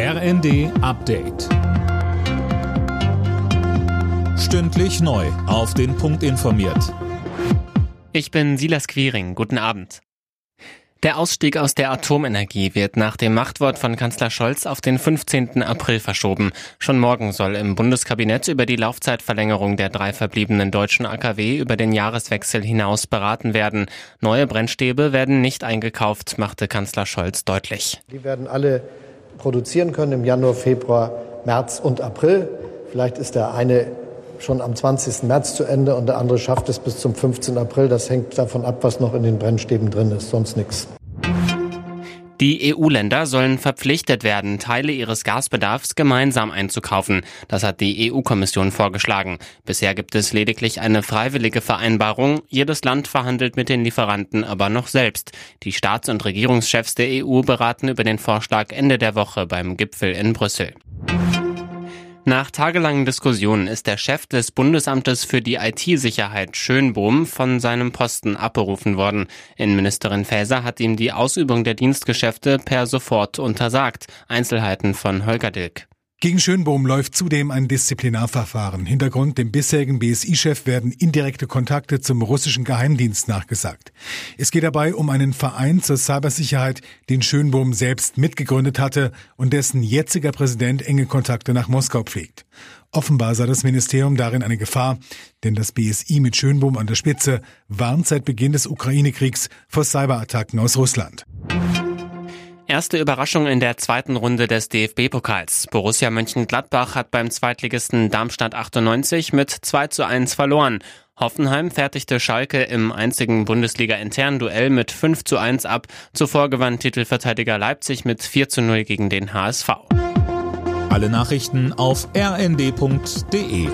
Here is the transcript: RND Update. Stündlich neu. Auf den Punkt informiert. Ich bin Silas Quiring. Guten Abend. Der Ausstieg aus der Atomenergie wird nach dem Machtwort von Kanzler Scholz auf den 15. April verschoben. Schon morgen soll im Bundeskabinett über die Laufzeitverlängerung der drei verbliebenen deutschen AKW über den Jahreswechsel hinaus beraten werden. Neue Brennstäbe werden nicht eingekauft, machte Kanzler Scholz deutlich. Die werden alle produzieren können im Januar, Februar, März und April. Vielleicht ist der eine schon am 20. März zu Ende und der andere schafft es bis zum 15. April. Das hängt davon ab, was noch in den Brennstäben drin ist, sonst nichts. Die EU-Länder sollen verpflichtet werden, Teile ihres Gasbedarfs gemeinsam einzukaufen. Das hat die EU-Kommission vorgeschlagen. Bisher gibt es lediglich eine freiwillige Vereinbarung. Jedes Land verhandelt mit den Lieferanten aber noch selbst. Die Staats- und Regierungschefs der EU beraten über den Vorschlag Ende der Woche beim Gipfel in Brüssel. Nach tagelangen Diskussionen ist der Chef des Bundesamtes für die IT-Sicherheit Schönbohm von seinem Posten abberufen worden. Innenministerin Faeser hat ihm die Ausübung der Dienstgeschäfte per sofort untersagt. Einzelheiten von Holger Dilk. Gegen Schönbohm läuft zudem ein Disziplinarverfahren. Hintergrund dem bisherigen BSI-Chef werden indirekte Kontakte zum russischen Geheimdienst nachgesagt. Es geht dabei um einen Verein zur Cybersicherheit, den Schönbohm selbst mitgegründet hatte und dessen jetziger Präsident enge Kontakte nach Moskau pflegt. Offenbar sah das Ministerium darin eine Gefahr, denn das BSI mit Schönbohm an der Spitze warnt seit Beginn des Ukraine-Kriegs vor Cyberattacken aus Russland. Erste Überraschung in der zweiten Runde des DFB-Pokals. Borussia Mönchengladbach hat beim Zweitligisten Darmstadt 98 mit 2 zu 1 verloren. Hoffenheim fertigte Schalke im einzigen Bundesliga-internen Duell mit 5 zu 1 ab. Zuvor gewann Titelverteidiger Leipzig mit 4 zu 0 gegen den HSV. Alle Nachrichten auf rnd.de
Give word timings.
RND 0.00 0.70
Update. 0.80 1.48
Stündlich 4.38 5.00
neu. 5.00 5.26
Auf 5.48 5.74
den 5.74 5.96
Punkt 5.96 6.22
informiert. 6.22 6.94
Ich 8.12 8.30
bin 8.30 8.56
Silas 8.58 8.86
Quiring. 8.86 9.34
Guten 9.34 9.58
Abend. 9.58 9.98
Der 11.02 11.18
Ausstieg 11.18 11.56
aus 11.56 11.74
der 11.74 11.90
Atomenergie 11.90 12.76
wird 12.76 12.96
nach 12.96 13.16
dem 13.16 13.34
Machtwort 13.34 13.76
von 13.76 13.96
Kanzler 13.96 14.30
Scholz 14.30 14.66
auf 14.66 14.80
den 14.80 15.00
15. 15.00 15.64
April 15.64 15.98
verschoben. 15.98 16.52
Schon 16.78 17.00
morgen 17.00 17.32
soll 17.32 17.56
im 17.56 17.74
Bundeskabinett 17.74 18.46
über 18.46 18.66
die 18.66 18.76
Laufzeitverlängerung 18.76 19.76
der 19.76 19.88
drei 19.88 20.12
verbliebenen 20.12 20.70
deutschen 20.70 21.06
AKW 21.06 21.58
über 21.58 21.76
den 21.76 21.90
Jahreswechsel 21.90 22.62
hinaus 22.62 23.08
beraten 23.08 23.52
werden. 23.52 23.86
Neue 24.20 24.46
Brennstäbe 24.46 25.12
werden 25.12 25.40
nicht 25.40 25.64
eingekauft, 25.64 26.38
machte 26.38 26.68
Kanzler 26.68 27.04
Scholz 27.04 27.44
deutlich. 27.44 28.00
Die 28.12 28.22
werden 28.22 28.46
alle 28.46 28.88
produzieren 29.38 29.92
können 29.92 30.12
im 30.12 30.24
Januar, 30.24 30.54
Februar, 30.54 31.12
März 31.44 31.80
und 31.82 32.00
April. 32.00 32.48
Vielleicht 32.90 33.18
ist 33.18 33.34
der 33.34 33.54
eine 33.54 33.86
schon 34.38 34.60
am 34.60 34.74
20. 34.74 35.24
März 35.24 35.54
zu 35.54 35.64
Ende 35.64 35.94
und 35.94 36.06
der 36.06 36.18
andere 36.18 36.38
schafft 36.38 36.68
es 36.68 36.78
bis 36.78 36.98
zum 36.98 37.14
15. 37.14 37.56
April. 37.58 37.88
Das 37.88 38.10
hängt 38.10 38.36
davon 38.38 38.64
ab, 38.64 38.78
was 38.82 39.00
noch 39.00 39.14
in 39.14 39.22
den 39.22 39.38
Brennstäben 39.38 39.90
drin 39.90 40.12
ist, 40.12 40.30
sonst 40.30 40.56
nichts. 40.56 40.88
Die 42.40 42.72
EU-Länder 42.72 43.26
sollen 43.26 43.58
verpflichtet 43.58 44.22
werden, 44.22 44.60
Teile 44.60 44.92
ihres 44.92 45.24
Gasbedarfs 45.24 45.96
gemeinsam 45.96 46.52
einzukaufen. 46.52 47.22
Das 47.48 47.64
hat 47.64 47.80
die 47.80 48.12
EU-Kommission 48.12 48.70
vorgeschlagen. 48.70 49.38
Bisher 49.64 49.96
gibt 49.96 50.14
es 50.14 50.32
lediglich 50.32 50.80
eine 50.80 51.02
freiwillige 51.02 51.60
Vereinbarung. 51.60 52.42
Jedes 52.46 52.84
Land 52.84 53.08
verhandelt 53.08 53.56
mit 53.56 53.68
den 53.68 53.82
Lieferanten 53.82 54.44
aber 54.44 54.68
noch 54.68 54.86
selbst. 54.86 55.32
Die 55.64 55.72
Staats- 55.72 56.08
und 56.08 56.24
Regierungschefs 56.24 56.94
der 56.94 57.26
EU 57.26 57.40
beraten 57.40 57.88
über 57.88 58.04
den 58.04 58.18
Vorschlag 58.18 58.70
Ende 58.70 58.98
der 58.98 59.16
Woche 59.16 59.46
beim 59.46 59.76
Gipfel 59.76 60.12
in 60.12 60.32
Brüssel. 60.32 60.74
Nach 62.28 62.50
tagelangen 62.50 63.06
Diskussionen 63.06 63.68
ist 63.68 63.86
der 63.86 63.96
Chef 63.96 64.26
des 64.26 64.50
Bundesamtes 64.50 65.24
für 65.24 65.40
die 65.40 65.54
IT-Sicherheit 65.54 66.58
Schönbohm 66.58 67.24
von 67.24 67.58
seinem 67.58 67.90
Posten 67.90 68.36
abberufen 68.36 68.98
worden. 68.98 69.28
Innenministerin 69.56 70.26
Faeser 70.26 70.62
hat 70.62 70.78
ihm 70.78 70.96
die 70.96 71.10
Ausübung 71.10 71.64
der 71.64 71.72
Dienstgeschäfte 71.72 72.58
per 72.58 72.86
sofort 72.86 73.38
untersagt. 73.38 74.08
Einzelheiten 74.28 74.92
von 74.92 75.24
Holger 75.24 75.50
Dilk. 75.50 75.87
Gegen 76.20 76.40
Schönbohm 76.40 76.84
läuft 76.84 77.14
zudem 77.14 77.52
ein 77.52 77.68
Disziplinarverfahren. 77.68 78.86
Hintergrund 78.86 79.38
dem 79.38 79.52
bisherigen 79.52 80.00
BSI-Chef 80.00 80.66
werden 80.66 80.90
indirekte 80.90 81.46
Kontakte 81.46 82.00
zum 82.00 82.22
russischen 82.22 82.64
Geheimdienst 82.64 83.28
nachgesagt. 83.28 83.92
Es 84.36 84.50
geht 84.50 84.64
dabei 84.64 84.96
um 84.96 85.10
einen 85.10 85.32
Verein 85.32 85.80
zur 85.80 85.96
Cybersicherheit, 85.96 86.80
den 87.08 87.22
Schönbohm 87.22 87.72
selbst 87.72 88.18
mitgegründet 88.18 88.80
hatte 88.80 89.12
und 89.36 89.52
dessen 89.52 89.84
jetziger 89.84 90.32
Präsident 90.32 90.82
enge 90.82 91.06
Kontakte 91.06 91.54
nach 91.54 91.68
Moskau 91.68 92.02
pflegt. 92.02 92.46
Offenbar 92.90 93.36
sah 93.36 93.46
das 93.46 93.62
Ministerium 93.62 94.16
darin 94.16 94.42
eine 94.42 94.56
Gefahr, 94.56 94.98
denn 95.44 95.54
das 95.54 95.70
BSI 95.70 96.18
mit 96.18 96.34
Schönbohm 96.34 96.78
an 96.78 96.88
der 96.88 96.96
Spitze 96.96 97.42
warnt 97.68 98.08
seit 98.08 98.24
Beginn 98.24 98.50
des 98.50 98.66
Ukraine-Kriegs 98.66 99.50
vor 99.68 99.84
Cyberattacken 99.84 100.58
aus 100.58 100.76
Russland. 100.76 101.27
Erste 102.70 102.98
Überraschung 102.98 103.46
in 103.46 103.60
der 103.60 103.78
zweiten 103.78 104.14
Runde 104.14 104.46
des 104.46 104.68
DFB-Pokals. 104.68 105.68
Borussia 105.70 106.10
Mönchengladbach 106.10 106.94
hat 106.94 107.10
beim 107.10 107.30
Zweitligisten 107.30 108.10
Darmstadt 108.10 108.54
98 108.54 109.32
mit 109.32 109.50
2 109.50 109.86
zu 109.86 110.04
1 110.06 110.34
verloren. 110.34 110.80
Hoffenheim 111.18 111.70
fertigte 111.70 112.20
Schalke 112.20 112.64
im 112.64 112.92
einzigen 112.92 113.46
Bundesliga-internen 113.46 114.38
Duell 114.38 114.68
mit 114.68 114.90
5 114.90 115.24
zu 115.24 115.38
1 115.38 115.64
ab. 115.64 115.86
Zuvor 116.12 116.50
gewann 116.50 116.78
Titelverteidiger 116.78 117.56
Leipzig 117.56 118.04
mit 118.04 118.22
4 118.22 118.50
zu 118.50 118.60
0 118.60 118.84
gegen 118.84 119.08
den 119.08 119.32
HSV. 119.32 119.70
Alle 120.90 121.08
Nachrichten 121.08 121.72
auf 121.72 122.06
rnd.de 122.14 123.68